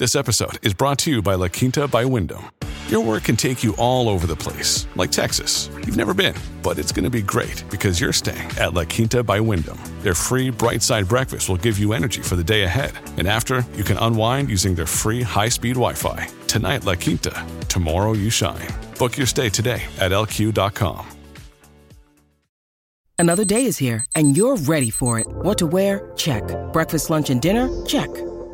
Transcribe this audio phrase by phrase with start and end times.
[0.00, 2.50] This episode is brought to you by La Quinta by Wyndham.
[2.88, 5.68] Your work can take you all over the place, like Texas.
[5.76, 9.22] You've never been, but it's going to be great because you're staying at La Quinta
[9.22, 9.78] by Wyndham.
[10.00, 12.92] Their free bright side breakfast will give you energy for the day ahead.
[13.18, 16.28] And after, you can unwind using their free high speed Wi Fi.
[16.46, 17.46] Tonight, La Quinta.
[17.68, 18.68] Tomorrow, you shine.
[18.98, 21.06] Book your stay today at lq.com.
[23.18, 25.26] Another day is here, and you're ready for it.
[25.28, 26.10] What to wear?
[26.16, 26.42] Check.
[26.72, 27.68] Breakfast, lunch, and dinner?
[27.84, 28.08] Check.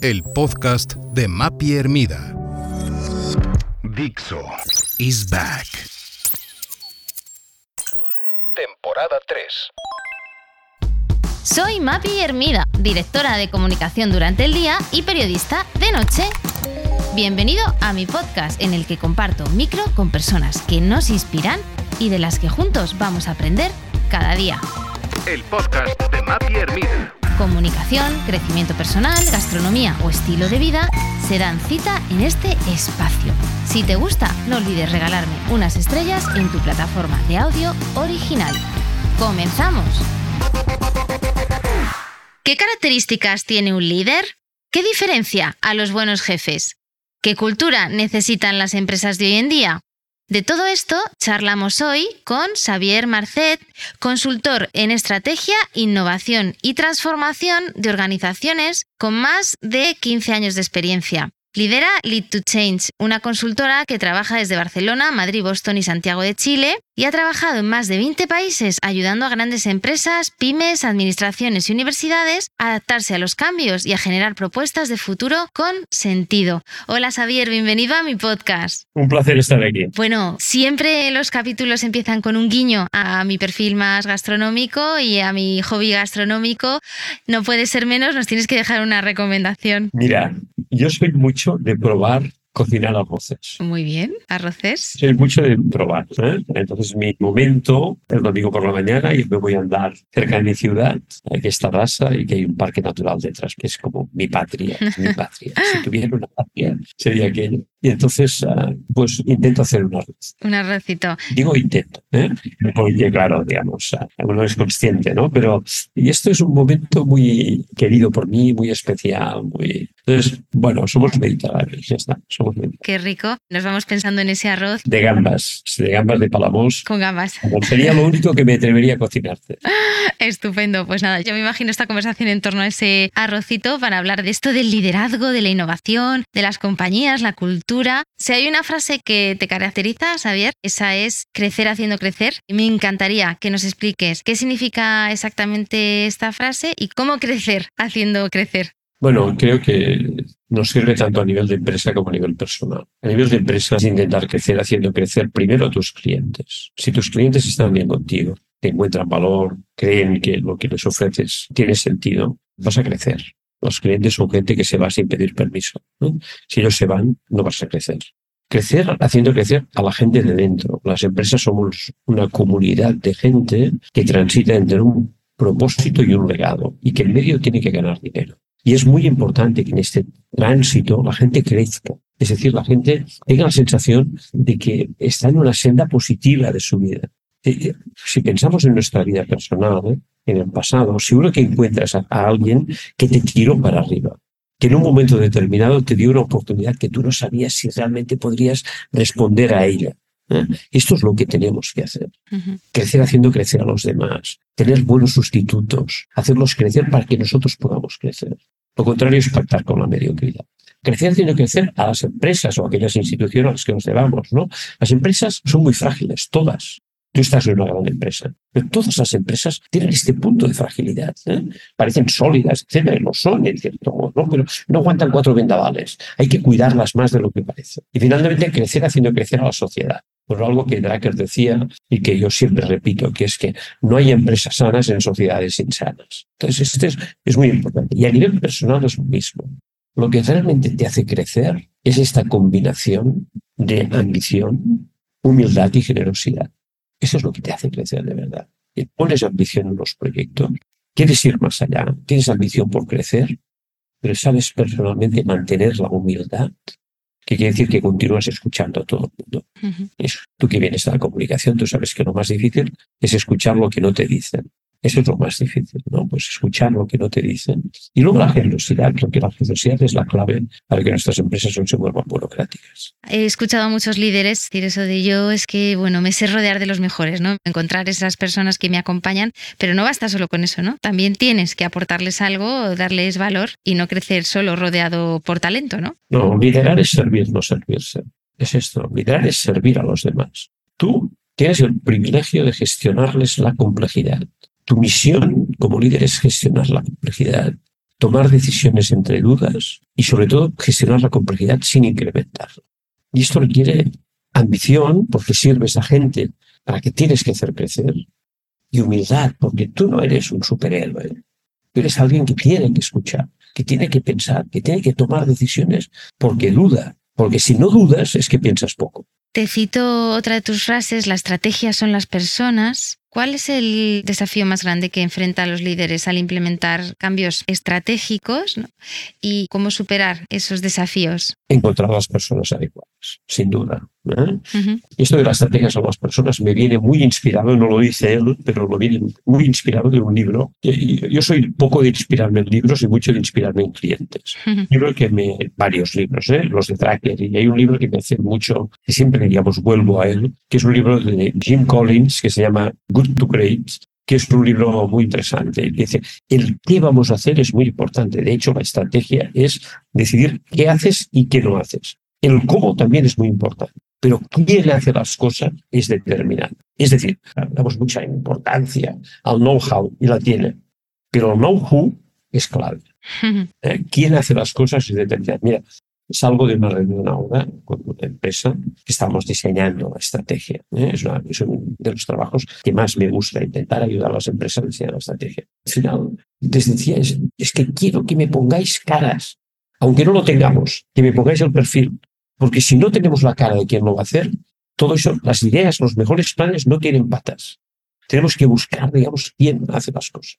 [0.00, 2.34] el podcast de Mapi Hermida.
[3.82, 4.40] Dixo
[4.98, 5.66] is back.
[8.54, 9.70] Temporada 3.
[11.42, 16.24] Soy Mapi Hermida, directora de comunicación durante el día y periodista de noche.
[17.14, 21.60] Bienvenido a mi podcast en el que comparto micro con personas que nos inspiran
[21.98, 23.72] y de las que juntos vamos a aprender
[24.10, 24.60] cada día.
[25.26, 27.19] El podcast de Mapi Hermida.
[27.40, 30.90] Comunicación, crecimiento personal, gastronomía o estilo de vida
[31.26, 33.32] se dan cita en este espacio.
[33.64, 38.54] Si te gusta, no olvides regalarme unas estrellas en tu plataforma de audio original.
[39.18, 39.86] ¡Comenzamos!
[42.44, 44.36] ¿Qué características tiene un líder?
[44.70, 46.76] ¿Qué diferencia a los buenos jefes?
[47.22, 49.80] ¿Qué cultura necesitan las empresas de hoy en día?
[50.30, 53.60] De todo esto charlamos hoy con Xavier Marcet,
[53.98, 61.30] consultor en estrategia, innovación y transformación de organizaciones con más de 15 años de experiencia.
[61.52, 66.36] Lidera Lead to Change, una consultora que trabaja desde Barcelona, Madrid, Boston y Santiago de
[66.36, 71.70] Chile y ha trabajado en más de 20 países ayudando a grandes empresas, pymes, administraciones
[71.70, 76.60] y universidades a adaptarse a los cambios y a generar propuestas de futuro con sentido.
[76.88, 78.82] Hola Xavier, bienvenido a mi podcast.
[78.92, 79.86] Un placer estar aquí.
[79.96, 85.32] Bueno, siempre los capítulos empiezan con un guiño a mi perfil más gastronómico y a
[85.32, 86.80] mi hobby gastronómico.
[87.26, 89.88] No puede ser menos, nos tienes que dejar una recomendación.
[89.94, 90.34] Mira,
[90.68, 92.24] yo soy mucho de probar
[92.64, 93.56] cocinar arroces.
[93.60, 94.92] Muy bien, arroces.
[94.98, 96.06] Soy mucho de probar.
[96.22, 96.44] ¿eh?
[96.54, 100.42] Entonces, mi momento, el domingo por la mañana, y me voy a andar cerca de
[100.42, 101.00] mi ciudad,
[101.40, 104.76] que está raza y que hay un parque natural detrás, que es como mi patria,
[104.98, 105.52] mi patria.
[105.72, 107.64] Si tuviera una patria, sería aquello.
[107.82, 110.36] Y entonces, uh, pues intento hacer un arroz.
[110.42, 111.16] Un arrocito.
[111.34, 112.28] Digo intento, ¿eh?
[112.74, 115.30] Porque, claro, digamos, uh, uno es consciente, ¿no?
[115.30, 115.64] Pero,
[115.94, 119.88] y esto es un momento muy querido por mí, muy especial, muy...
[120.06, 122.80] Entonces, bueno, somos mediterráneos, ya está, somos mediterráneos.
[122.82, 123.36] Qué rico.
[123.48, 124.82] Nos vamos pensando en ese arroz.
[124.84, 126.82] De gambas, de gambas de Palamos.
[126.84, 127.38] Con gambas.
[127.62, 129.58] Sería lo único que me atrevería a cocinarte.
[130.18, 130.86] Estupendo.
[130.86, 134.30] Pues nada, yo me imagino esta conversación en torno a ese arrocito para hablar de
[134.30, 137.69] esto del liderazgo, de la innovación, de las compañías, la cultura.
[138.18, 142.34] Si hay una frase que te caracteriza, Xavier, esa es crecer haciendo crecer.
[142.48, 148.28] Y me encantaría que nos expliques qué significa exactamente esta frase y cómo crecer haciendo
[148.28, 148.72] crecer.
[149.00, 152.86] Bueno, creo que nos sirve tanto a nivel de empresa como a nivel personal.
[153.02, 156.72] A nivel de empresa es intentar crecer haciendo crecer primero a tus clientes.
[156.76, 161.46] Si tus clientes están bien contigo, te encuentran valor, creen que lo que les ofreces
[161.54, 163.22] tiene sentido, vas a crecer.
[163.60, 165.80] Los clientes son gente que se va sin pedir permiso.
[166.00, 166.18] ¿no?
[166.48, 167.98] Si ellos se van, no vas a crecer.
[168.48, 170.80] Crecer haciendo crecer a la gente de dentro.
[170.84, 176.76] Las empresas somos una comunidad de gente que transita entre un propósito y un legado
[176.80, 178.36] y que en medio tiene que ganar dinero.
[178.62, 181.94] Y es muy importante que en este tránsito la gente crezca.
[182.18, 186.60] Es decir, la gente tenga la sensación de que está en una senda positiva de
[186.60, 187.10] su vida.
[187.42, 189.98] Si pensamos en nuestra vida personal, ¿eh?
[190.26, 194.16] en el pasado, seguro que encuentras a, a alguien que te tiró para arriba,
[194.58, 198.16] que en un momento determinado te dio una oportunidad que tú no sabías si realmente
[198.16, 198.62] podrías
[198.92, 199.96] responder a ella.
[200.28, 200.46] ¿eh?
[200.70, 202.10] Esto es lo que tenemos que hacer.
[202.30, 202.60] Uh -huh.
[202.72, 207.98] Crecer haciendo crecer a los demás, tener buenos sustitutos, hacerlos crecer para que nosotros podamos
[207.98, 208.36] crecer.
[208.76, 210.44] Lo contrario es pactar con la mediocridad.
[210.82, 214.32] Crecer haciendo crecer a las empresas o a aquellas instituciones a las que nos debamos.
[214.32, 214.48] ¿no?
[214.78, 216.80] Las empresas son muy frágiles, todas.
[217.12, 221.14] Tú estás en una gran empresa, pero todas las empresas tienen este punto de fragilidad.
[221.26, 221.42] ¿eh?
[221.76, 225.98] Parecen sólidas, etcétera, y lo son en cierto modo, pero no aguantan cuatro vendavales.
[226.18, 227.82] Hay que cuidarlas más de lo que parece.
[227.92, 230.00] Y finalmente, crecer haciendo crecer a la sociedad.
[230.24, 234.12] Por algo que Drucker decía y que yo siempre repito, que es que no hay
[234.12, 236.28] empresas sanas en sociedades insanas.
[236.38, 237.96] Entonces, este es, es muy importante.
[237.98, 239.50] Y a nivel personal es lo mismo.
[239.96, 244.92] Lo que realmente te hace crecer es esta combinación de ambición,
[245.22, 246.50] humildad y generosidad.
[247.00, 248.48] Eso es lo que te hace crecer de verdad.
[248.94, 250.50] Pones ambición en los proyectos,
[250.94, 253.38] quieres ir más allá, tienes ambición por crecer,
[254.00, 256.50] pero sabes personalmente mantener la humildad,
[257.26, 259.46] que quiere decir que continúas escuchando a todo el mundo.
[260.38, 263.68] Tú que vienes a la comunicación, tú sabes que lo más difícil es escuchar lo
[263.68, 264.50] que no te dicen.
[264.82, 266.08] Eso es lo más difícil, ¿no?
[266.08, 267.70] Pues escuchar lo que no te dicen.
[267.92, 271.56] Y luego la generosidad, creo que la generosidad es la clave para que nuestras empresas
[271.58, 272.94] no se vuelvan burocráticas.
[273.08, 276.58] He escuchado a muchos líderes decir eso de yo es que, bueno, me sé rodear
[276.58, 277.36] de los mejores, ¿no?
[277.44, 280.78] Encontrar esas personas que me acompañan, pero no basta solo con eso, ¿no?
[280.80, 285.96] También tienes que aportarles algo, darles valor y no crecer solo rodeado por talento, ¿no?
[286.08, 288.02] No, liderar es servir, no servirse.
[288.38, 290.50] Es esto, liderar es servir a los demás.
[290.78, 294.22] Tú tienes el privilegio de gestionarles la complejidad
[294.70, 297.54] tu misión como líder es gestionar la complejidad,
[297.98, 302.62] tomar decisiones entre dudas y sobre todo gestionar la complejidad sin incrementarla.
[303.12, 303.90] Y esto requiere
[304.32, 306.30] ambición porque sirves a gente
[306.62, 307.92] para la que tienes que hacer crecer
[308.70, 311.24] y humildad porque tú no eres un superhéroe.
[311.74, 315.90] Eres alguien que tiene que escuchar, que tiene que pensar, que tiene que tomar decisiones
[316.16, 316.96] porque duda.
[317.16, 319.04] Porque si no dudas es que piensas poco.
[319.32, 322.99] Te cito otra de tus frases, la estrategia son las personas.
[323.10, 328.60] ¿Cuál es el desafío más grande que enfrenta a los líderes al implementar cambios estratégicos
[329.20, 331.34] y cómo superar esos desafíos?
[331.48, 333.88] Encontrar las personas adecuadas, sin duda.
[334.08, 334.38] ¿eh?
[334.96, 338.36] Esto de las estrategias son las personas me viene muy inspirado, no lo dice él,
[338.44, 340.52] pero lo viene muy inspirado de un libro.
[340.62, 344.36] Yo soy poco de inspirarme en libros y mucho de inspirarme en clientes.
[344.70, 346.44] Libro que me, varios libros, ¿eh?
[346.44, 350.00] los de Tracker, y hay un libro que me hace mucho, que siempre, digamos, vuelvo
[350.00, 353.70] a él, que es un libro de Jim Collins que se llama to Great,
[354.06, 355.70] que es un libro muy interesante.
[355.70, 358.22] Dice, el qué vamos a hacer es muy importante.
[358.22, 359.60] De hecho, la estrategia es
[359.92, 361.98] decidir qué haces y qué no haces.
[362.20, 366.56] El cómo también es muy importante, pero quién hace las cosas es determinante.
[366.76, 367.18] Es decir,
[367.50, 370.56] damos mucha importancia al know-how y la tiene,
[371.10, 371.92] pero el know-who
[372.32, 372.80] es clave.
[373.62, 373.84] ¿Eh?
[373.90, 375.38] ¿Quién hace las cosas es determinante?
[375.42, 375.62] Mira,
[376.10, 380.60] Salgo de una reunión ahora con una empresa que estamos diseñando la estrategia.
[380.72, 380.90] ¿eh?
[380.92, 384.66] Es, uno de los trabajos que más me gusta, intentar ayudar a las empresas a
[384.66, 385.44] diseñar la estrategia.
[385.66, 389.38] Al final, les decía, es, que quiero que me pongáis caras,
[389.78, 392.00] aunque no lo tengamos, que me pongáis el perfil,
[392.36, 394.30] porque si no tenemos la cara de quién lo va a hacer,
[394.76, 397.60] todo eso, las ideas, los mejores planes no tienen patas.
[398.08, 400.38] Tenemos que buscar, digamos, quién hace las cosas.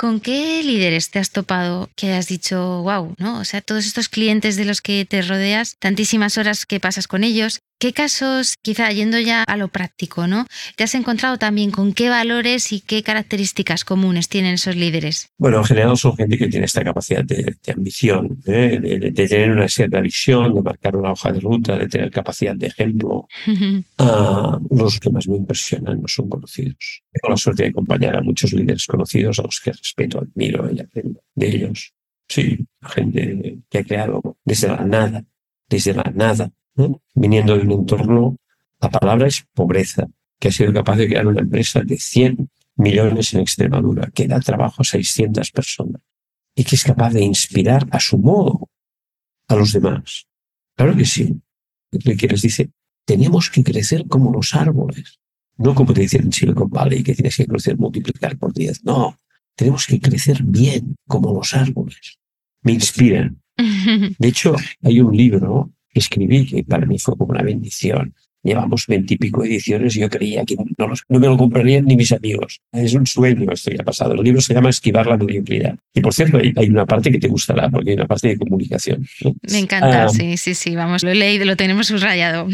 [0.00, 3.38] ¿Con qué líderes te has topado que has dicho, wow, ¿no?
[3.38, 7.22] O sea, todos estos clientes de los que te rodeas, tantísimas horas que pasas con
[7.22, 10.44] ellos, ¿Qué casos, quizá yendo ya a lo práctico, ¿no?
[10.76, 15.30] ¿Te has encontrado también con qué valores y qué características comunes tienen esos líderes?
[15.38, 18.78] Bueno, en general son gente que tiene esta capacidad de, ambición, ¿eh?
[18.78, 22.66] de, tener una cierta visión, de marcar una hoja de ruta, de tener capacidad de
[22.66, 23.26] ejemplo.
[23.96, 27.02] Ah, los que más me impresionan no son conocidos.
[27.10, 30.80] Tengo la suerte de acompañar a muchos líderes conocidos a los que respeto, admiro y
[30.80, 31.94] aprendo de ellos.
[32.28, 35.24] Sí, gente que ha creado desde la nada,
[35.66, 36.52] desde la nada,
[37.14, 38.36] viniendo de un entorno,
[38.80, 40.06] la palabra es pobreza,
[40.38, 44.40] que ha sido capaz de crear una empresa de 100 millones en Extremadura, que da
[44.40, 46.00] trabajo a 600 personas
[46.54, 48.68] y que es capaz de inspirar a su modo
[49.48, 50.26] a los demás.
[50.76, 51.40] Claro que sí.
[51.90, 52.70] Que les dice,
[53.04, 55.18] tenemos que crecer como los árboles,
[55.56, 58.84] no como te dicen en Silicon Valley, que tienes que crecer, multiplicar por 10.
[58.84, 59.18] No,
[59.56, 62.18] tenemos que crecer bien como los árboles.
[62.62, 63.42] Me inspiran.
[63.56, 68.14] De hecho, hay un libro escribí, que para mí fue como una bendición.
[68.42, 70.64] Llevamos veintipico ediciones y yo creía que no,
[71.08, 72.60] no, me lo comprarían ni mis amigos.
[72.72, 74.14] Es un sueño esto ya pasado.
[74.14, 75.76] El libro se llama Esquivar la mediocridad.
[75.92, 79.06] Y por cierto, hay, una parte que te gustará, porque hay una parte de comunicación.
[79.42, 80.74] Me encanta, ah, sí, sí, sí.
[80.74, 82.48] Vamos, lo he leído, lo tenemos subrayado.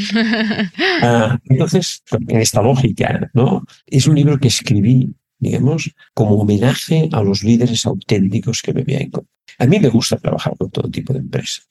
[1.03, 3.65] Ah, entonces, en esta lógica, ¿no?
[3.87, 8.99] Es un libro que escribí digamos, como homenaje a los líderes auténticos que me había
[8.99, 9.37] encontrado.
[9.59, 11.67] A mí me gusta trabajar con todo tipo de empresas.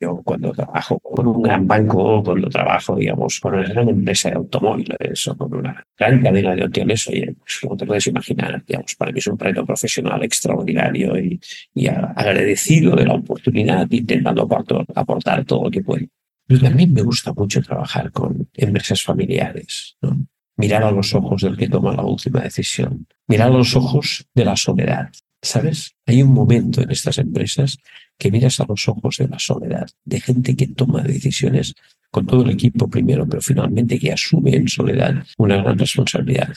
[0.00, 4.36] Yo cuando trabajo con un gran banco, cuando trabajo, digamos, con una gran empresa de
[4.36, 8.94] automóviles o con una gran cadena de hoteles, oye, pues como te puedes imaginar, digamos,
[8.96, 11.40] para mí es un proyecto profesional extraordinario y,
[11.74, 16.06] y agradecido de la oportunidad, intentando aportar, aportar todo lo que puedo.
[16.46, 20.26] Pero también me gusta mucho trabajar con empresas familiares, ¿no?
[20.56, 24.44] Mirar a los ojos del que toma la última decisión, mirar a los ojos de
[24.44, 25.10] la soledad.
[25.42, 25.94] ¿Sabes?
[26.06, 27.76] Hay un momento en estas empresas
[28.18, 31.74] que miras a los ojos de la soledad, de gente que toma decisiones
[32.10, 36.54] con todo el equipo primero, pero finalmente que asume en soledad una gran responsabilidad.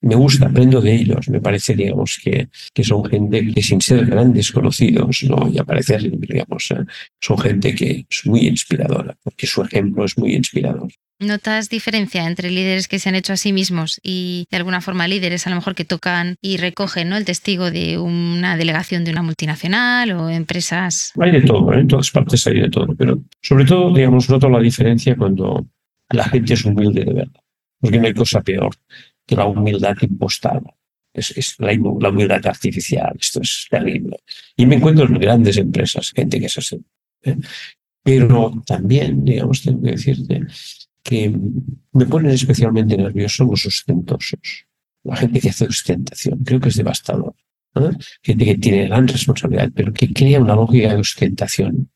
[0.00, 4.06] Me gusta, aprendo de ellos, me parece, digamos, que, que son gente que sin ser
[4.06, 5.50] grandes conocidos, ¿no?
[5.52, 6.84] y aparecer, digamos, eh,
[7.20, 10.88] son gente que es muy inspiradora, porque su ejemplo es muy inspirador.
[11.20, 15.06] ¿Notas diferencia entre líderes que se han hecho a sí mismos y de alguna forma
[15.06, 17.18] líderes a lo mejor que tocan y recogen ¿no?
[17.18, 21.12] el testigo de una delegación de una multinacional o empresas?
[21.20, 21.80] Hay de todo, ¿eh?
[21.80, 25.66] en todas partes hay de todo, pero sobre todo, digamos, noto la diferencia cuando
[26.08, 27.42] la gente es humilde de verdad,
[27.78, 28.74] porque no hay cosa peor
[29.26, 30.62] que la humildad impostada.
[31.12, 34.16] Es, la, humildad artificial, esto es terrible.
[34.56, 36.80] Y me encuentro en grandes empresas, gente que es así.
[37.24, 37.36] ¿eh?
[38.02, 40.46] Pero también, digamos, tengo que decirte
[41.10, 41.34] que
[41.92, 44.40] me ponen especialmente nervioso los ostentosos.
[45.02, 47.34] La gente que hace ostentación, creo que es devastador.
[48.22, 51.90] Gente que tiene gran responsabilidad, pero que crea una lógica de ostentación.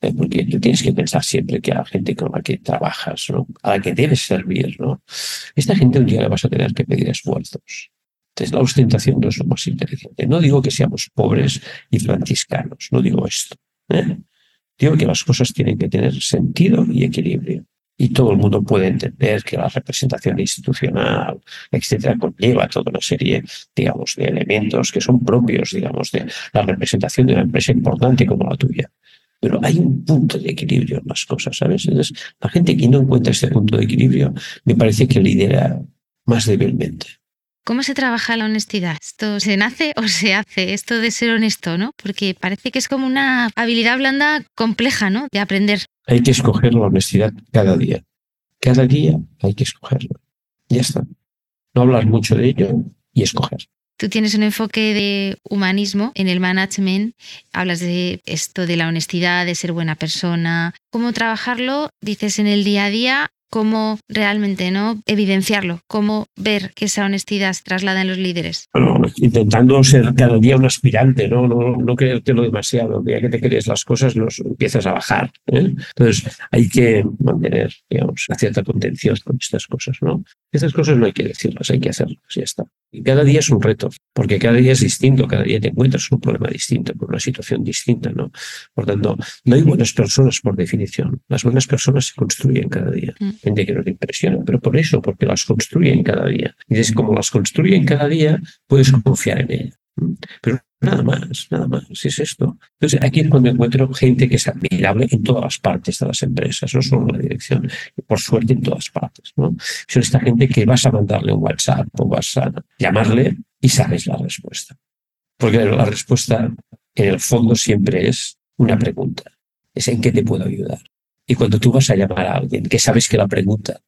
[0.00, 0.12] ¿eh?
[0.16, 3.28] Porque tú tienes que pensar siempre que a la gente con la que trabajas,
[3.62, 5.00] a la que debes servir, ¿no?
[5.54, 7.90] esta gente un día le vas a tener que pedir esfuerzos.
[8.30, 10.26] Entonces, la ostentación no es lo más inteligente.
[10.26, 13.56] No digo que seamos pobres y franciscanos, no digo esto.
[13.90, 14.18] ¿eh?
[14.76, 17.64] Digo que las cosas tienen que tener sentido y equilibrio
[17.98, 23.42] y todo el mundo puede entender que la representación institucional, etcétera, conlleva toda una serie,
[23.74, 28.48] digamos, de elementos que son propios, digamos, de la representación de una empresa importante como
[28.48, 28.90] la tuya.
[29.40, 31.86] Pero hay un punto de equilibrio en las cosas, ¿sabes?
[31.86, 34.34] Entonces, la gente que no encuentra este punto de equilibrio
[34.64, 35.80] me parece que lidera
[36.26, 37.06] más débilmente.
[37.64, 38.96] ¿Cómo se trabaja la honestidad?
[39.02, 40.72] ¿Esto se nace o se hace?
[40.72, 41.92] Esto de ser honesto, ¿no?
[42.00, 45.26] Porque parece que es como una habilidad blanda compleja, ¿no?
[45.32, 45.80] De aprender.
[46.06, 48.04] Hay que escoger la honestidad cada día.
[48.60, 50.20] Cada día hay que escogerlo.
[50.68, 51.04] Ya está.
[51.74, 52.70] No hablar mucho de ello
[53.12, 53.58] y escoger.
[53.98, 57.14] Tú tienes un enfoque de humanismo en el management,
[57.52, 60.74] hablas de esto de la honestidad, de ser buena persona.
[60.90, 61.88] ¿Cómo trabajarlo?
[62.02, 67.52] Dices en el día a día, cómo realmente no evidenciarlo, cómo ver que esa honestidad
[67.52, 68.68] se traslada en los líderes.
[69.16, 72.98] Intentando ser cada día un aspirante, no, no, no creértelo demasiado.
[72.98, 75.30] El día que te crees las cosas, los empiezas a bajar.
[75.46, 75.74] ¿eh?
[75.96, 80.24] Entonces, hay que mantener, digamos, una cierta contención con estas cosas, ¿no?
[80.52, 82.64] Estas cosas no hay que decirlas, hay que hacerlas, ya está.
[82.96, 86.10] Y cada día es un reto, porque cada día es distinto, cada día te encuentras
[86.10, 88.32] un problema distinto, con una situación distinta, ¿no?
[88.72, 91.20] Por tanto, no hay buenas personas por definición.
[91.28, 93.14] Las buenas personas se construyen cada día.
[93.20, 93.30] Mm.
[93.42, 96.56] Gente que no te impresiona, pero por eso, porque las construyen cada día.
[96.68, 99.78] Y desde como las construyen cada día, puedes confiar en ellas.
[100.40, 102.58] Pero nada más, nada más, es esto.
[102.72, 106.22] Entonces, aquí es cuando encuentro gente que es admirable en todas las partes de las
[106.22, 107.70] empresas, no solo en la dirección,
[108.06, 109.32] por suerte en todas partes.
[109.36, 109.56] ¿no?
[109.88, 114.06] Son esta gente que vas a mandarle un WhatsApp o vas a llamarle y sabes
[114.06, 114.76] la respuesta.
[115.38, 116.50] Porque la respuesta
[116.94, 119.24] en el fondo siempre es una pregunta.
[119.74, 120.80] Es en qué te puedo ayudar.
[121.26, 123.80] Y cuando tú vas a llamar a alguien que sabes que la pregunta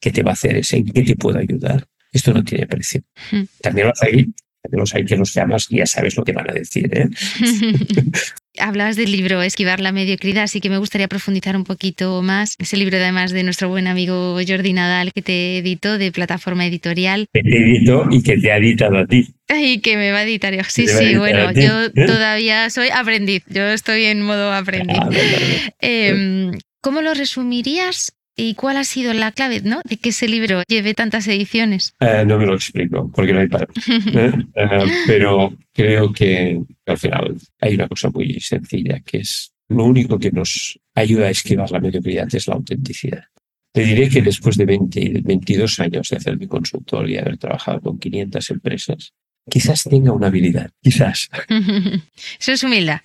[0.00, 3.02] que te va a hacer es en qué te puedo ayudar, esto no tiene precio.
[3.30, 3.42] Hmm.
[3.60, 4.28] También vas a ir
[4.70, 6.90] los hay que los llamas y ya sabes lo que van a decir.
[6.92, 7.08] ¿eh?
[8.58, 12.54] Hablabas del libro Esquivar la mediocridad, así que me gustaría profundizar un poquito más.
[12.58, 17.26] Ese libro, además de nuestro buen amigo Jordi Nadal, que te editó de plataforma editorial.
[17.32, 19.28] Que te editó y que te ha editado a ti.
[19.48, 20.54] Y que me va a editar.
[20.64, 23.42] Sí, sí, bueno, yo todavía soy aprendiz.
[23.48, 24.96] Yo estoy en modo aprendiz.
[24.98, 25.10] Ah,
[25.80, 29.80] em, ¿Cómo lo resumirías ¿Y cuál ha sido la clave ¿no?
[29.88, 31.94] de que ese libro lleve tantas ediciones?
[32.00, 33.64] Eh, no me lo explico, porque no hay para.
[33.88, 34.32] ¿eh?
[34.54, 40.18] Eh, pero creo que al final hay una cosa muy sencilla, que es lo único
[40.18, 43.24] que nos ayuda a esquivar la mediocridad es la autenticidad.
[43.72, 47.80] Te diré que después de 20, 22 años de hacer mi consultor y haber trabajado
[47.80, 49.12] con 500 empresas,
[49.48, 51.30] quizás tenga una habilidad, quizás.
[52.38, 53.00] Eso es humildad.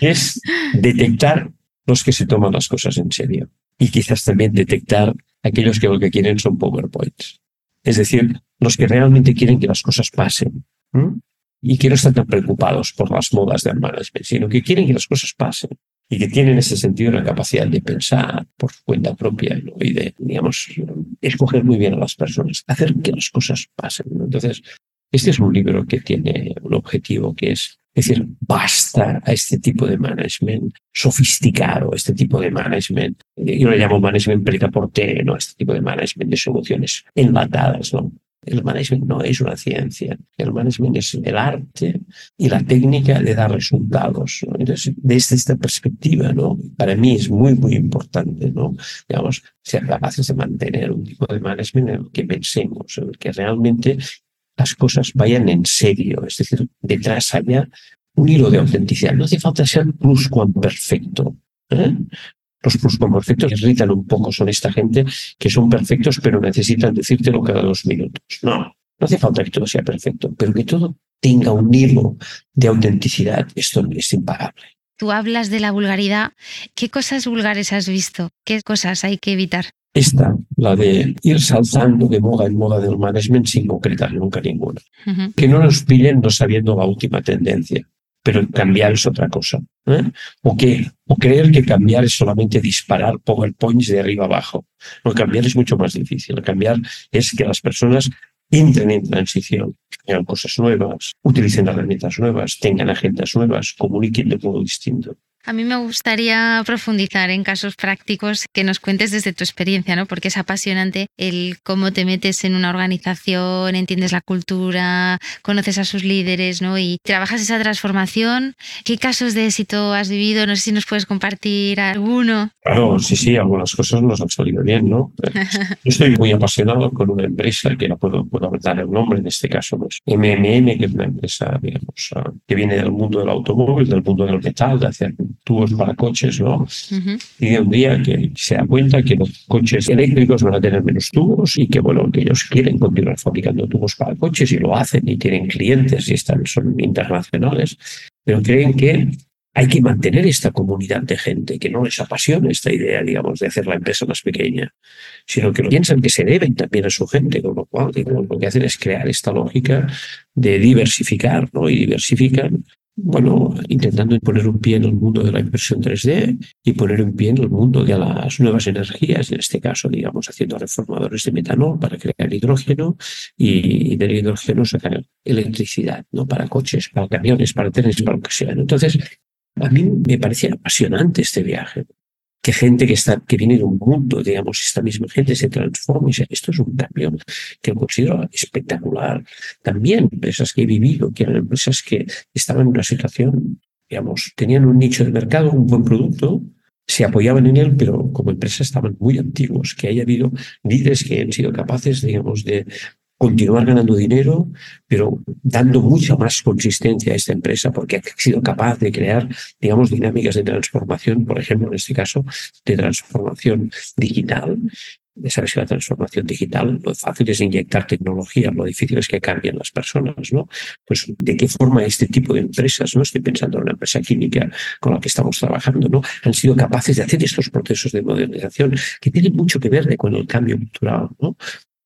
[0.00, 0.40] es
[0.74, 1.50] detectar
[1.86, 5.98] los que se toman las cosas en serio y quizás también detectar aquellos que lo
[5.98, 7.40] que quieren son PowerPoints.
[7.82, 10.64] Es decir, los que realmente quieren que las cosas pasen
[11.62, 14.92] y que no están tan preocupados por las modas del management, sino que quieren que
[14.92, 15.70] las cosas pasen
[16.10, 20.14] y que tienen en ese sentido la capacidad de pensar por cuenta propia y de,
[20.18, 20.68] digamos,
[21.22, 24.06] escoger muy bien a las personas, hacer que las cosas pasen.
[24.12, 24.60] Entonces,
[25.12, 29.86] este es un libro que tiene un objetivo que es decir, basta a este tipo
[29.86, 35.36] de management sofisticado, este tipo de management, yo lo llamo management pretaporte, ¿no?
[35.36, 38.12] Este tipo de management de soluciones enlatadas, ¿no?
[38.42, 42.00] El management no es una ciencia, el management es el arte
[42.38, 44.46] y la técnica de dar resultados.
[44.58, 46.56] Entonces, desde esta perspectiva, ¿no?
[46.76, 48.74] para mí es muy, muy importante ¿no?
[49.06, 53.18] Digamos, ser capaces de mantener un tipo de management en el que pensemos, en el
[53.18, 53.98] que realmente
[54.60, 57.66] las cosas vayan en serio, es decir, detrás haya
[58.14, 59.14] un hilo de autenticidad.
[59.14, 60.28] No hace falta ser plus
[60.60, 61.36] perfecto.
[61.70, 61.96] ¿eh?
[62.62, 65.06] Los pluscuamperfectos irritan un poco, son esta gente
[65.38, 68.22] que son perfectos pero necesitan decírtelo cada dos minutos.
[68.42, 72.18] No, no hace falta que todo sea perfecto, pero que todo tenga un hilo
[72.52, 74.62] de autenticidad, esto es imparable.
[74.98, 76.32] Tú hablas de la vulgaridad.
[76.74, 78.28] ¿Qué cosas vulgares has visto?
[78.44, 79.70] ¿Qué cosas hay que evitar?
[79.92, 84.80] Esta, la de ir saltando de moda en moda del management sin concretar nunca ninguna.
[85.34, 87.84] Que no nos pillen no sabiendo la última tendencia
[88.22, 89.60] pero cambiar es otra cosa.
[89.86, 90.10] ¿eh?
[90.42, 94.66] O, que, o creer que cambiar es solamente disparar PowerPoints de arriba abajo.
[95.04, 96.40] No, cambiar es mucho más difícil.
[96.42, 96.78] Cambiar
[97.10, 98.10] es que las personas
[98.50, 99.76] entren en transición,
[100.08, 105.16] hagan cosas nuevas, utilicen herramientas nuevas, tengan agendas nuevas, comuniquen de modo distinto.
[105.46, 110.04] A mí me gustaría profundizar en casos prácticos que nos cuentes desde tu experiencia, ¿no?
[110.04, 115.84] Porque es apasionante el cómo te metes en una organización, entiendes la cultura, conoces a
[115.84, 116.78] sus líderes, ¿no?
[116.78, 118.54] Y trabajas esa transformación.
[118.84, 120.46] ¿Qué casos de éxito has vivido?
[120.46, 122.50] No sé si nos puedes compartir alguno.
[122.62, 125.12] Claro, sí, sí, algunas cosas nos han salido bien, ¿no?
[125.84, 129.26] Yo estoy muy apasionado con una empresa que no puedo, puedo dar el nombre en
[129.26, 133.88] este caso, MMM, que es una empresa, digamos, ah, que viene del mundo del automóvil,
[133.88, 135.14] del mundo del metal, de hacer
[135.50, 136.64] tubos para coches, ¿no?
[137.40, 140.82] Y de un día que se da cuenta que los coches eléctricos van a tener
[140.84, 144.76] menos tubos y que, bueno, que ellos quieren continuar fabricando tubos para coches y lo
[144.76, 147.76] hacen y tienen clientes y están, son internacionales,
[148.24, 149.08] pero creen que
[149.52, 153.48] hay que mantener esta comunidad de gente, que no les apasiona esta idea, digamos, de
[153.48, 154.72] hacer la empresa más pequeña,
[155.26, 158.46] sino que piensan que se deben también a su gente, con lo cual lo que
[158.46, 159.88] hacen es crear esta lógica
[160.32, 161.68] de diversificar, ¿no?
[161.68, 162.64] Y diversifican
[163.02, 167.14] bueno, intentando poner un pie en el mundo de la impresión 3D y poner un
[167.14, 171.32] pie en el mundo de las nuevas energías, en este caso, digamos, haciendo reformadores de
[171.32, 172.96] metanol para crear hidrógeno
[173.36, 176.26] y del hidrógeno sacar electricidad, ¿no?
[176.26, 178.52] Para coches, para camiones, para trenes, para lo que sea.
[178.52, 178.98] Entonces,
[179.56, 181.86] a mí me parecía apasionante este viaje
[182.42, 186.08] que gente que, está, que viene de un mundo, digamos, esta misma gente se transforma
[186.10, 187.12] y esto es un cambio
[187.60, 189.22] que considero espectacular.
[189.62, 194.64] También empresas que he vivido, que eran empresas que estaban en una situación, digamos, tenían
[194.64, 196.42] un nicho de mercado, un buen producto,
[196.86, 200.32] se apoyaban en él, pero como empresa estaban muy antiguos, que haya habido
[200.64, 202.66] líderes que han sido capaces, digamos, de
[203.20, 204.48] continuar ganando dinero,
[204.86, 209.28] pero dando mucha más consistencia a esta empresa porque ha sido capaz de crear,
[209.60, 212.24] digamos, dinámicas de transformación, por ejemplo, en este caso,
[212.64, 214.56] de transformación digital.
[215.26, 219.58] Sabes que la transformación digital, lo fácil es inyectar tecnología, lo difícil es que cambien
[219.58, 220.48] las personas, ¿no?
[220.86, 224.50] Pues, ¿de qué forma este tipo de empresas, no estoy pensando en una empresa química
[224.80, 226.00] con la que estamos trabajando, ¿no?
[226.24, 230.14] Han sido capaces de hacer estos procesos de modernización que tienen mucho que ver con
[230.14, 231.36] el cambio cultural, ¿no?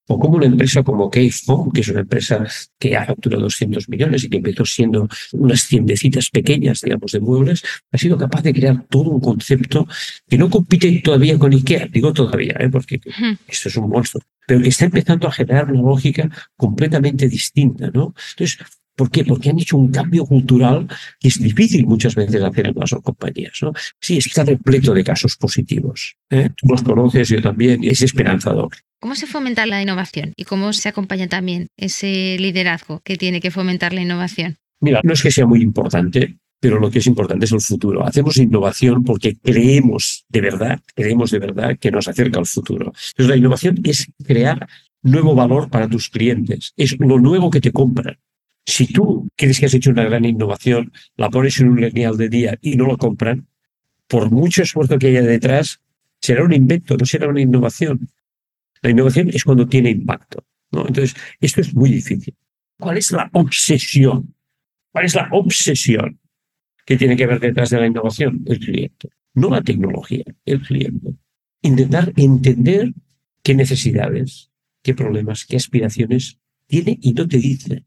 [0.07, 2.45] O como una empresa como Keyphone, que es una empresa
[2.79, 7.63] que ha facturado 200 millones y que empezó siendo unas tiendecitas pequeñas, digamos, de muebles,
[7.91, 9.87] ha sido capaz de crear todo un concepto
[10.27, 12.69] que no compite todavía con IKEA, digo todavía, ¿eh?
[12.69, 13.01] porque
[13.47, 18.13] esto es un monstruo, pero que está empezando a generar una lógica completamente distinta, ¿no?
[18.31, 18.59] Entonces,
[18.95, 19.25] ¿Por qué?
[19.25, 20.87] Porque han hecho un cambio cultural
[21.19, 23.53] que es difícil muchas veces hacer en las compañías.
[23.61, 23.73] ¿no?
[23.99, 26.15] Sí, está repleto de casos positivos.
[26.29, 26.49] ¿eh?
[26.55, 28.69] Tú los conoces, yo también, y es esperanzador.
[29.05, 33.51] ¿Cómo se fomenta la innovación y cómo se acompaña también ese liderazgo que tiene que
[33.51, 34.57] fomentar la innovación?
[34.79, 38.03] Mira, no es que sea muy importante, pero lo que es importante es el futuro.
[38.03, 42.85] Hacemos innovación porque creemos de verdad, creemos de verdad que nos acerca al futuro.
[42.87, 44.67] Entonces, la innovación es crear
[45.03, 48.17] nuevo valor para tus clientes, es lo nuevo que te compran.
[48.65, 52.27] Si tú crees que has hecho una gran innovación, la pones en un lineal de
[52.27, 53.45] día y no lo compran,
[54.07, 55.79] por mucho esfuerzo que haya detrás,
[56.19, 58.09] será un invento, no será una innovación.
[58.85, 60.45] La innovación es cuando tiene impacto.
[60.71, 60.81] ¿no?
[60.81, 62.35] Entonces, esto es muy difícil.
[62.77, 64.35] ¿Cuál es la obsesión?
[64.91, 66.19] ¿Cuál es la obsesión
[66.85, 68.43] que tiene que ver detrás de la innovación?
[68.45, 69.09] El cliente.
[69.33, 71.15] No la tecnología, el cliente.
[71.63, 72.93] Intentar entender
[73.41, 74.51] qué necesidades,
[74.83, 77.85] qué problemas, qué aspiraciones tiene y no te dice.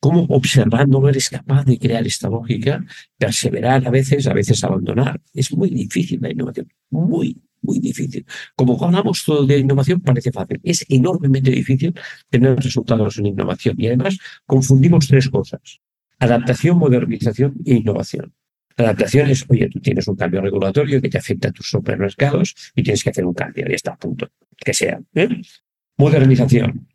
[0.00, 2.84] Cómo observándolo eres capaz de crear esta lógica,
[3.16, 5.18] perseverar a veces, a veces abandonar.
[5.32, 8.24] Es muy difícil la innovación, muy, muy difícil.
[8.54, 10.60] Como hablamos todo de innovación, parece fácil.
[10.62, 11.94] Es enormemente difícil
[12.30, 13.76] tener resultados en innovación.
[13.78, 15.80] Y además confundimos tres cosas.
[16.18, 18.32] Adaptación, modernización e innovación.
[18.76, 22.82] Adaptación es, oye, tú tienes un cambio regulatorio que te afecta a tus supermercados y
[22.82, 25.00] tienes que hacer un cambio, y está a punto, que sea.
[25.14, 25.28] ¿eh?
[25.96, 26.86] Modernización.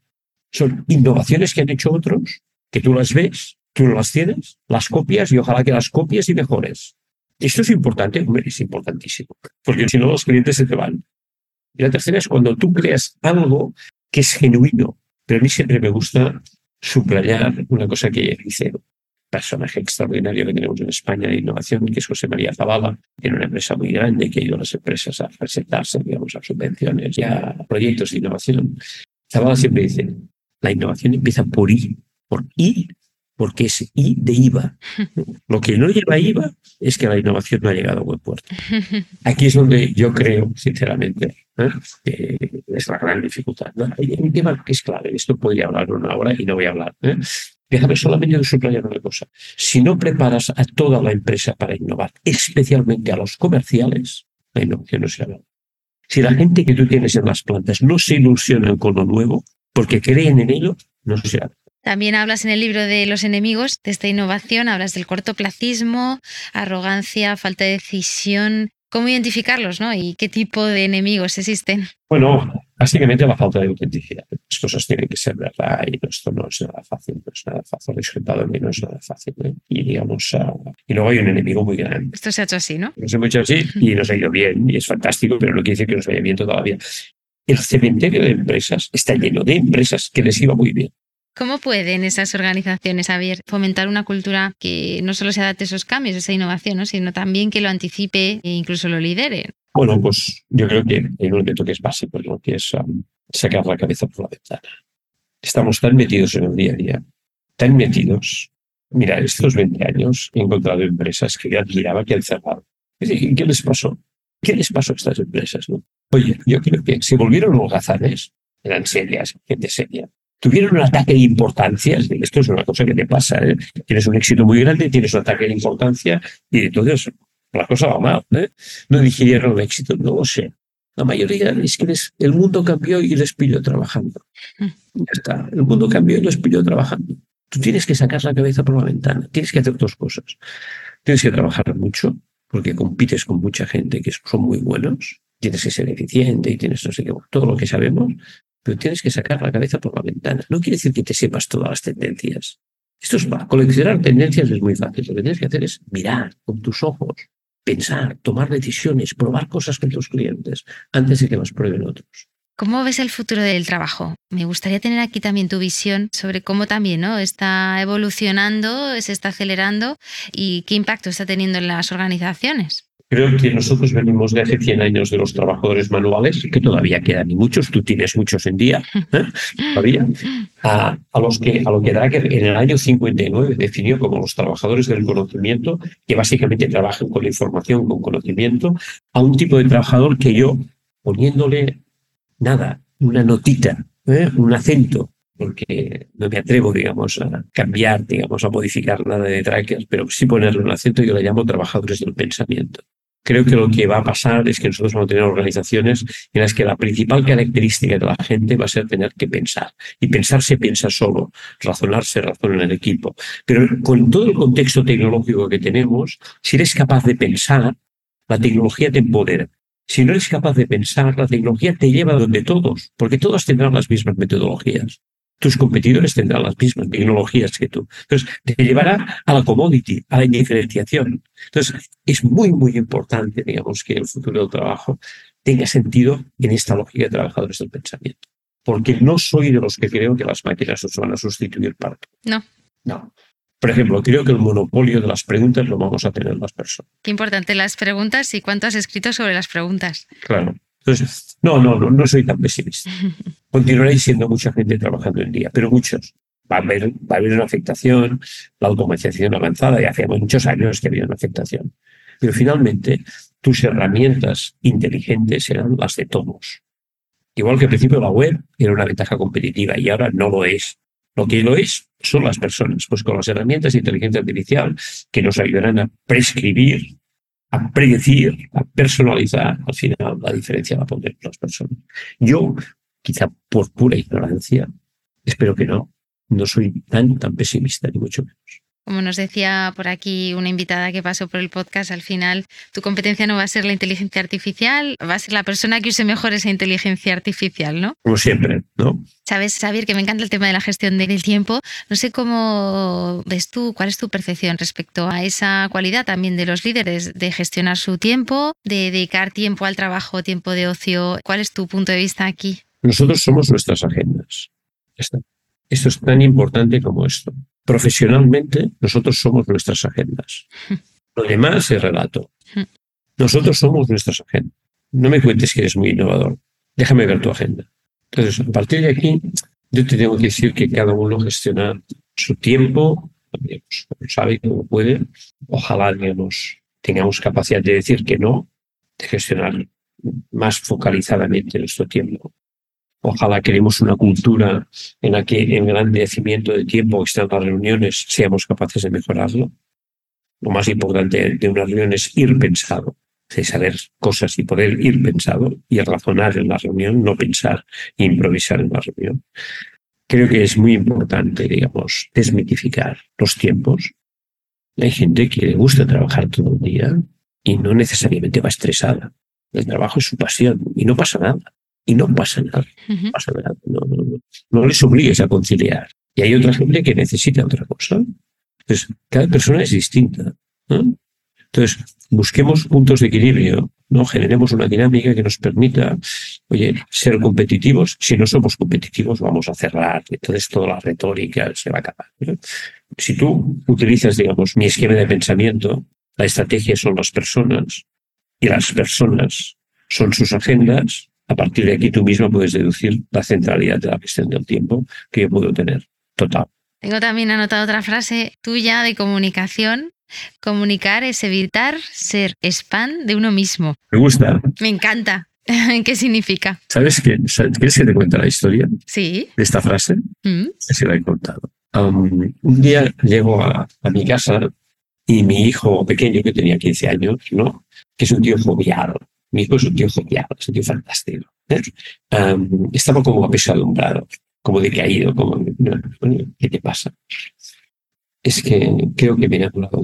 [0.52, 5.32] Son innovaciones que han hecho otros, que tú las ves, tú las tienes, las copias
[5.32, 6.96] y ojalá que las copies y mejores.
[7.42, 11.04] Esto es importante, es importantísimo, porque si no los clientes se te van.
[11.76, 13.74] Y la tercera es cuando tú creas algo
[14.12, 16.42] que es genuino, pero a mí siempre me gusta
[16.82, 18.72] subrayar una cosa que dice.
[19.32, 23.46] personaje extraordinario que tenemos en España de innovación, que es José María Zavala, tiene una
[23.46, 27.56] empresa muy grande que ayuda a las empresas a presentarse, digamos, a subvenciones y a
[27.68, 28.78] proyectos de innovación.
[29.32, 30.14] Zavala siempre dice,
[30.62, 32.90] la innovación empieza por I, por I,
[33.42, 34.78] porque es de IVA.
[35.48, 38.54] Lo que no lleva IVA es que la innovación no ha llegado a buen puerto.
[39.24, 41.70] Aquí es donde yo creo, sinceramente, ¿eh?
[42.04, 43.72] que es la gran dificultad.
[43.98, 46.70] Hay un tema que es clave, esto podría hablar una hora y no voy a
[46.70, 46.94] hablar.
[47.02, 47.18] ¿eh?
[47.68, 49.28] Déjame solamente de subrayar una cosa.
[49.58, 55.02] Si no preparas a toda la empresa para innovar, especialmente a los comerciales, la innovación
[55.02, 55.40] no se hará.
[56.08, 59.44] Si la gente que tú tienes en las plantas no se ilusionan con lo nuevo,
[59.74, 61.58] porque creen en ello, no se hará.
[61.82, 66.20] También hablas en el libro de los enemigos de esta innovación, hablas del cortoplacismo,
[66.54, 68.70] arrogancia, falta de decisión.
[68.90, 69.94] ¿Cómo identificarlos, no?
[69.94, 71.88] ¿Y qué tipo de enemigos existen?
[72.10, 74.26] Bueno, básicamente la falta de autenticidad.
[74.30, 77.64] Las cosas tienen que ser verdad y esto no es nada fácil, no es nada
[77.64, 79.34] fácil, disfrutado no es nada fácil.
[79.46, 79.54] ¿eh?
[79.70, 82.10] Y digamos, uh, y luego hay un enemigo muy grande.
[82.14, 82.92] Esto se ha hecho así, ¿no?
[82.98, 85.72] Nos hemos hecho así y nos ha ido bien y es fantástico, pero no quiere
[85.72, 86.78] decir que nos vaya bien todavía.
[87.48, 90.92] El cementerio de empresas está lleno de empresas que les iba muy bien.
[91.34, 95.86] ¿Cómo pueden esas organizaciones, Javier, fomentar una cultura que no solo se adapte a esos
[95.86, 96.86] cambios, a esa innovación, ¿no?
[96.86, 99.52] sino también que lo anticipe e incluso lo lidere?
[99.74, 103.66] Bueno, pues yo creo que un elemento que es básico, lo que es um, sacar
[103.66, 104.70] la cabeza por la ventana.
[105.42, 107.04] Estamos tan metidos en el día a día,
[107.56, 108.52] tan metidos.
[108.90, 112.66] Mira, estos 20 años he encontrado empresas que yo admiraba que han cerrado.
[113.00, 113.98] ¿Qué les pasó?
[114.42, 115.70] ¿Qué les pasó a estas empresas?
[115.70, 115.82] No?
[116.12, 120.10] Oye, yo creo que se volvieron holgazanes, eran serias, gente seria,
[120.42, 121.98] tuvieron un ataque de importancia.
[121.98, 123.38] Esto es una cosa que te pasa.
[123.38, 123.56] ¿eh?
[123.86, 127.10] Tienes un éxito muy grande, tienes un ataque de importancia y entonces
[127.54, 128.26] la cosa va mal.
[128.32, 128.50] ¿eh?
[128.90, 130.52] No digirieron el éxito, no lo sé.
[130.96, 134.26] La mayoría es que el mundo cambió y les pilló trabajando.
[134.60, 134.66] Mm.
[134.96, 135.50] Ya está.
[135.52, 137.16] El mundo cambió y les pilló trabajando.
[137.48, 139.28] Tú tienes que sacar la cabeza por la ventana.
[139.32, 140.26] Tienes que hacer dos cosas.
[141.04, 145.22] Tienes que trabajar mucho, porque compites con mucha gente que son muy buenos.
[145.40, 148.14] Tienes que ser eficiente y tienes no sé qué, todo lo que sabemos
[148.64, 150.44] pero tienes que sacar la cabeza por la ventana.
[150.50, 152.60] No quiere decir que te sepas todas las tendencias.
[153.00, 155.06] Esto es para coleccionar tendencias es muy fácil.
[155.08, 157.16] Lo que tienes que hacer es mirar con tus ojos,
[157.64, 162.30] pensar, tomar decisiones, probar cosas con tus clientes antes de que las prueben otros.
[162.58, 164.14] ¿Cómo ves el futuro del trabajo?
[164.30, 167.18] Me gustaría tener aquí también tu visión sobre cómo también ¿no?
[167.18, 169.98] está evolucionando, se está acelerando
[170.32, 172.91] y qué impacto está teniendo en las organizaciones.
[173.12, 177.30] Creo que nosotros venimos de hace 100 años de los trabajadores manuales, que todavía quedan
[177.30, 179.26] y muchos, tú tienes muchos en día, ¿eh?
[179.74, 180.08] todavía,
[180.64, 184.88] a, los que, a lo que Dracker en el año 59 definió como los trabajadores
[184.88, 188.76] del conocimiento, que básicamente trabajan con la información, con conocimiento,
[189.12, 190.58] a un tipo de trabajador que yo,
[191.02, 191.82] poniéndole
[192.40, 194.30] nada, una notita, ¿eh?
[194.38, 199.86] un acento, porque no me atrevo, digamos, a cambiar, digamos, a modificar nada de Dracker,
[199.90, 202.80] pero sí ponerle un acento, yo le llamo trabajadores del pensamiento.
[203.24, 206.04] Creo que lo que va a pasar es que nosotros vamos a tener organizaciones
[206.34, 209.72] en las que la principal característica de la gente va a ser tener que pensar.
[210.00, 213.16] Y pensar se piensa solo, razonar se razona en el equipo.
[213.46, 217.76] Pero con todo el contexto tecnológico que tenemos, si eres capaz de pensar,
[218.28, 219.50] la tecnología te empodera.
[219.88, 223.74] Si no eres capaz de pensar, la tecnología te lleva donde todos, porque todos tendrán
[223.74, 225.02] las mismas metodologías
[225.42, 227.88] tus competidores tendrán las mismas tecnologías que tú.
[228.04, 231.24] Entonces, te llevará a la commodity, a la indiferenciación.
[231.46, 235.00] Entonces, es muy, muy importante, digamos, que el futuro del trabajo
[235.42, 238.30] tenga sentido en esta lógica de trabajadores del pensamiento.
[238.64, 241.98] Porque no soy de los que creo que las máquinas nos van a sustituir para
[242.24, 242.44] No.
[242.84, 243.12] No.
[243.60, 246.92] Por ejemplo, creo que el monopolio de las preguntas lo vamos a tener las personas.
[247.02, 250.08] Qué importante las preguntas y cuánto has escrito sobre las preguntas.
[250.22, 250.56] Claro.
[250.82, 252.90] Entonces, no, no, no, no soy tan pesimista.
[253.52, 256.14] Continuaréis siendo mucha gente trabajando en día, pero muchos.
[256.52, 258.20] Va a, haber, va a haber una afectación,
[258.60, 261.72] la automatización avanzada, y hace muchos años que había una afectación.
[262.20, 263.00] Pero finalmente,
[263.40, 266.62] tus herramientas inteligentes serán las de todos.
[267.36, 270.78] Igual que al principio la web era una ventaja competitiva y ahora no lo es.
[271.16, 274.76] Lo que lo es son las personas, pues con las herramientas de inteligencia artificial
[275.12, 276.98] que nos ayudarán a prescribir
[277.52, 281.78] a predecir, a personalizar, al final la diferencia va a poner las personas.
[282.20, 282.56] Yo,
[283.02, 284.68] quizá por pura ignorancia,
[285.26, 285.92] espero que no,
[286.30, 288.62] no soy tan, tan pesimista, ni mucho menos.
[288.86, 292.82] Como nos decía por aquí una invitada que pasó por el podcast, al final tu
[292.82, 296.04] competencia no va a ser la inteligencia artificial, va a ser la persona que use
[296.04, 297.94] mejor esa inteligencia artificial, ¿no?
[298.02, 299.04] Como siempre, ¿no?
[299.24, 301.60] Sabes, Xavier, que me encanta el tema de la gestión del tiempo.
[301.90, 306.46] No sé cómo ves tú, cuál es tu percepción respecto a esa cualidad también de
[306.46, 311.20] los líderes de gestionar su tiempo, de dedicar tiempo al trabajo, tiempo de ocio.
[311.24, 312.62] ¿Cuál es tu punto de vista aquí?
[312.82, 314.50] Nosotros somos nuestras agendas.
[314.96, 317.32] Esto es tan importante como esto.
[317.66, 320.48] Profesionalmente, nosotros somos nuestras agendas.
[321.16, 322.32] Lo demás es relato.
[323.18, 324.54] Nosotros somos nuestras agendas.
[324.92, 326.38] No me cuentes que eres muy innovador.
[326.76, 327.72] Déjame ver tu agenda.
[328.12, 329.22] Entonces, a partir de aquí,
[329.72, 331.82] yo te tengo que decir que cada uno gestiona
[332.16, 335.02] su tiempo, digamos, sabe cómo puede.
[335.48, 338.50] Ojalá, digamos, tengamos capacidad de decir que no,
[338.98, 339.68] de gestionar
[340.32, 342.34] más focalizadamente nuestro tiempo.
[343.02, 344.68] Ojalá queremos una cultura
[345.02, 348.92] en la que en el engrandecimiento de tiempo que están las reuniones seamos capaces de
[348.92, 349.52] mejorarlo.
[350.40, 352.96] Lo más importante de una reunión es ir pensado,
[353.36, 357.66] de saber cosas y poder ir pensado y razonar en la reunión, no pensar
[357.98, 359.24] e improvisar en la reunión.
[360.08, 363.94] Creo que es muy importante, digamos, desmitificar los tiempos.
[364.78, 367.02] Hay gente que le gusta trabajar todo el día
[367.44, 369.14] y no necesariamente va estresada.
[369.54, 371.54] El trabajo es su pasión y no pasa nada.
[371.86, 372.66] Y no pasa nada.
[372.88, 373.56] No, pasa nada.
[374.52, 375.90] No, les obligues a conciliar.
[376.16, 378.04] Y hay otra gente que necesita otra cosa.
[378.60, 380.34] Entonces, cada persona es distinta.
[380.68, 384.06] Entonces, busquemos puntos de equilibrio, ¿no?
[384.06, 385.98] Generemos una dinámica que nos permita,
[386.48, 387.98] oye, ser competitivos.
[388.00, 390.04] Si no somos competitivos, vamos a cerrar.
[390.10, 392.08] Entonces, toda la retórica se va a acabar.
[392.98, 397.86] Si tú utilizas, digamos, mi esquema de pensamiento, la estrategia son las personas
[398.40, 399.58] y las personas
[399.90, 404.00] son sus agendas, a partir de aquí tú mismo puedes deducir la centralidad de la
[404.00, 405.88] gestión del tiempo que yo puedo tener.
[406.16, 406.46] Total.
[406.80, 409.92] Tengo también anotado otra frase tuya de comunicación.
[410.42, 413.76] Comunicar es evitar ser spam de uno mismo.
[413.92, 414.42] Me gusta.
[414.60, 415.30] Me encanta.
[415.86, 416.60] ¿Qué significa?
[416.68, 417.18] ¿Sabes qué?
[417.18, 418.68] ¿Quieres que te cuente la historia?
[418.86, 419.30] Sí.
[419.38, 419.96] De esta frase.
[420.24, 420.48] Mm.
[420.70, 421.42] Así la he contado.
[421.74, 424.42] Um, un día llego a, a, mi casa
[425.08, 427.64] y mi hijo pequeño, que tenía 15 años, ¿no?
[428.02, 428.96] que es un tío jovial,
[429.32, 431.62] mi hijo es un tío jovial, es un tío fantástico, ¿eh?
[432.34, 434.08] um, estaba como apesadumbrado,
[434.42, 435.44] como decaído, como,
[436.38, 436.94] ¿qué te pasa?
[438.24, 439.84] Es que creo que me he enamorado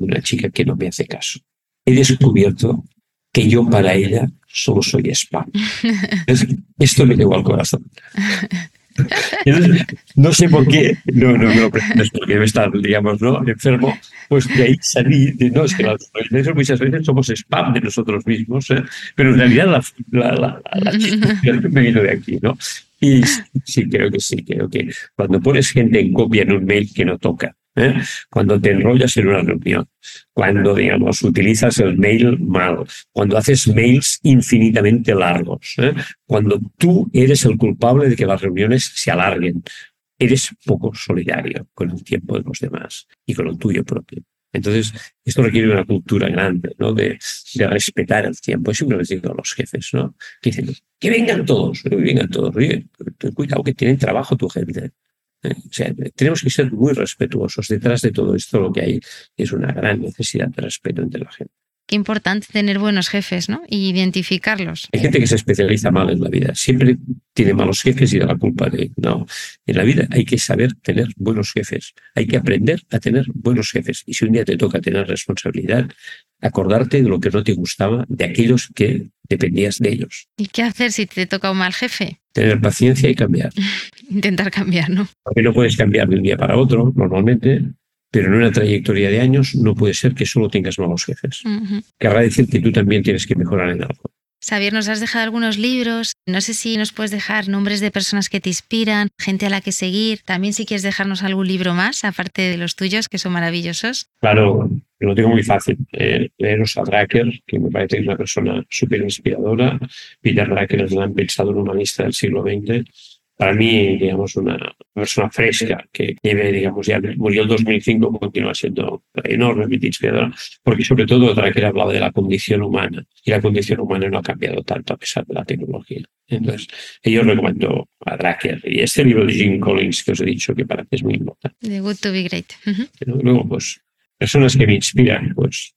[0.00, 1.40] Una chica que no me hace caso.
[1.84, 2.84] He descubierto
[3.32, 5.50] que yo para ella solo soy spam.
[6.78, 7.84] Esto me llegó al corazón.
[10.16, 13.46] no sé por qué, no, no me lo preguntes porque estar, digamos, ¿no?
[13.46, 13.96] enfermo,
[14.28, 16.10] pues de ahí salí, de, no, es que las,
[16.54, 18.82] muchas veces somos spam de nosotros mismos, ¿eh?
[19.14, 20.92] pero en realidad la, la, la,
[21.70, 22.58] me vino de aquí, ¿no?
[23.00, 23.22] Y
[23.64, 27.04] sí, creo que sí, creo que cuando pones gente en copia en un mail que
[27.04, 27.94] no toca, ¿eh?
[28.30, 29.88] cuando te enrollas en una reunión,
[30.32, 35.94] cuando, digamos, utilizas el mail mal, cuando haces mails infinitamente largos, ¿eh?
[36.26, 39.62] cuando tú eres el culpable de que las reuniones se alarguen,
[40.18, 44.22] eres poco solidario con el tiempo de los demás y con el tuyo propio.
[44.52, 44.92] Entonces,
[45.24, 46.92] esto requiere una cultura grande, ¿no?
[46.92, 47.18] De,
[47.68, 48.74] respetar el tiempo.
[48.74, 50.16] Siempre les digo a los jefes, ¿no?
[50.42, 52.52] Que dicen, que vengan todos, que vengan todos.
[53.34, 54.90] cuidado que tienen trabajo tu gente.
[55.42, 57.68] O sea, tenemos que ser muy respetuosos.
[57.68, 59.00] Detrás de todo esto lo que hay
[59.36, 61.54] es una gran necesidad de respeto entre la gente.
[61.90, 63.62] Qué importante tener buenos jefes, ¿no?
[63.66, 64.88] Y identificarlos.
[64.92, 66.54] Hay gente que se especializa mal en la vida.
[66.54, 66.98] Siempre
[67.34, 68.92] tiene malos jefes y da la culpa de...
[68.96, 69.26] No,
[69.66, 71.92] en la vida hay que saber tener buenos jefes.
[72.14, 74.04] Hay que aprender a tener buenos jefes.
[74.06, 75.90] Y si un día te toca tener responsabilidad,
[76.40, 80.28] acordarte de lo que no te gustaba, de aquellos que dependías de ellos.
[80.36, 82.20] ¿Y qué hacer si te toca un mal jefe?
[82.32, 83.52] Tener paciencia y cambiar.
[84.08, 85.08] Intentar cambiar, ¿no?
[85.24, 87.64] Porque no puedes cambiar de un día para otro, normalmente,
[88.10, 91.42] pero en una trayectoria de años no puede ser que solo tengas malos jefes.
[91.98, 94.10] Querrá decir que tú también tienes que mejorar en algo.
[94.42, 96.14] Xavier, nos has dejado algunos libros.
[96.26, 99.60] No sé si nos puedes dejar nombres de personas que te inspiran, gente a la
[99.60, 100.22] que seguir.
[100.24, 104.06] También si quieres dejarnos algún libro más, aparte de los tuyos, que son maravillosos.
[104.18, 105.76] Claro, lo tengo muy fácil.
[105.92, 109.78] Eh, leeros a Dracker, que me parece que es una persona súper inspiradora.
[110.22, 112.82] Peter Dracker es un gran pensador humanista del siglo XX
[113.40, 114.58] para mí, digamos, una
[114.92, 120.30] persona fresca que lleve, digamos, ya murió en 2005, continúa siendo enormemente inspiradora,
[120.62, 124.22] porque sobre todo Dracker hablaba de la condición humana y la condición humana no ha
[124.22, 126.02] cambiado tanto a pesar de la tecnología.
[126.28, 126.68] Entonces,
[127.02, 130.66] yo recomiendo a Dracker y este libro de Jim Collins que os he dicho que
[130.66, 131.56] para mí es muy importante.
[131.60, 132.52] The Good to be Great.
[133.06, 133.80] Luego, pues,
[134.18, 135.72] personas que me inspiran, pues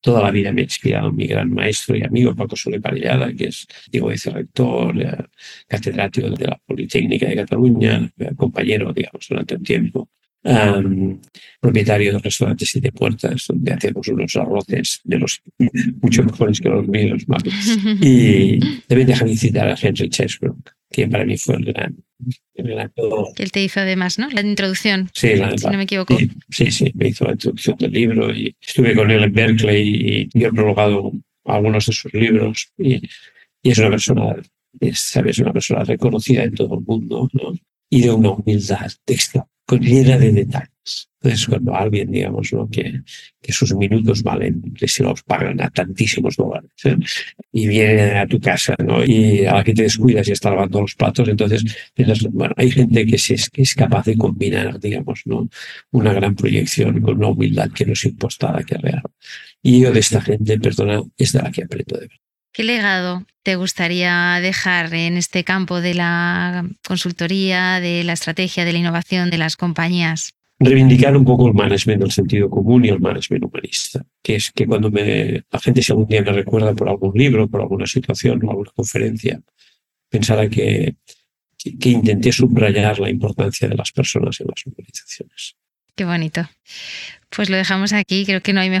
[0.00, 3.46] toda la vida me ha inspirado mi gran maestro y amigo Paco Soler Parellada, que
[3.46, 5.28] es, digo, rector,
[5.66, 10.08] catedrático de la Politécnica de Cataluña, compañero, digamos, durante un tiempo.
[10.46, 11.20] Um,
[11.60, 15.42] propietario de restaurantes Siete Puertas, donde hacemos unos arroces de los
[16.02, 17.24] mucho mejores que los míos.
[18.00, 21.96] Y también déjame citar a Henry Chesbrook, que para mí fue el gran...
[22.54, 22.92] El gran
[23.34, 24.30] que él te hizo además, ¿no?
[24.30, 26.16] La introducción, sí, la, si no me equivoco.
[26.16, 30.28] Sí, sí, sí, me hizo la introducción del libro y estuve con él en Berkeley
[30.32, 31.12] y, he prologado
[31.44, 33.02] algunos de sus libros y,
[33.62, 34.36] y es una persona,
[34.80, 35.38] es, ¿sabes?
[35.40, 37.52] Una persona reconocida en todo el mundo, ¿no?
[37.88, 38.90] Y de una humildad
[39.66, 40.70] con llena de detalles.
[41.20, 42.70] Entonces, cuando alguien, digamos, ¿no?
[42.70, 43.00] que,
[43.42, 46.96] que sus minutos valen, que se los pagan a tantísimos dólares, ¿eh?
[47.50, 49.04] y viene a tu casa, ¿no?
[49.04, 51.64] y a la que te descuidas y está lavando los platos, entonces,
[52.30, 55.48] bueno, hay gente que, se, que es capaz de combinar, digamos, ¿no?
[55.90, 59.02] una gran proyección con una humildad que no es impostada, que es real.
[59.60, 62.25] Y yo de esta gente, perdona, es de la que aprendo de verdad.
[62.56, 68.72] ¿Qué legado te gustaría dejar en este campo de la consultoría, de la estrategia, de
[68.72, 70.32] la innovación de las compañías?
[70.58, 74.66] reivindicar un poco el management del sentido común y el management humanista, que es que
[74.66, 78.42] cuando me, la gente si algún día me recuerda por algún libro, por alguna situación
[78.42, 79.38] o alguna conferencia,
[80.08, 80.96] pensara que,
[81.58, 85.56] que, que intenté subrayar la importancia de las personas en las organizaciones.
[85.94, 86.48] Qué bonito.
[87.28, 88.80] Pues lo dejamos aquí, creo que no hay mejor.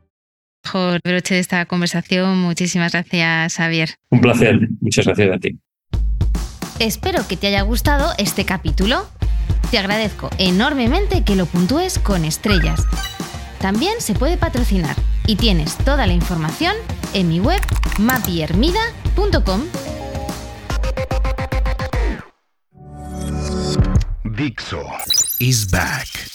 [0.63, 2.37] Mejor broche de esta conversación.
[2.39, 3.95] Muchísimas gracias, Javier.
[4.09, 4.59] Un placer.
[4.79, 5.59] Muchas gracias a ti.
[6.79, 9.07] Espero que te haya gustado este capítulo.
[9.69, 12.83] Te agradezco enormemente que lo puntúes con estrellas.
[13.59, 14.95] También se puede patrocinar
[15.27, 16.75] y tienes toda la información
[17.13, 17.61] en mi web
[17.99, 19.61] mapiermida.com.
[24.25, 24.81] Dixo
[25.39, 26.30] is back.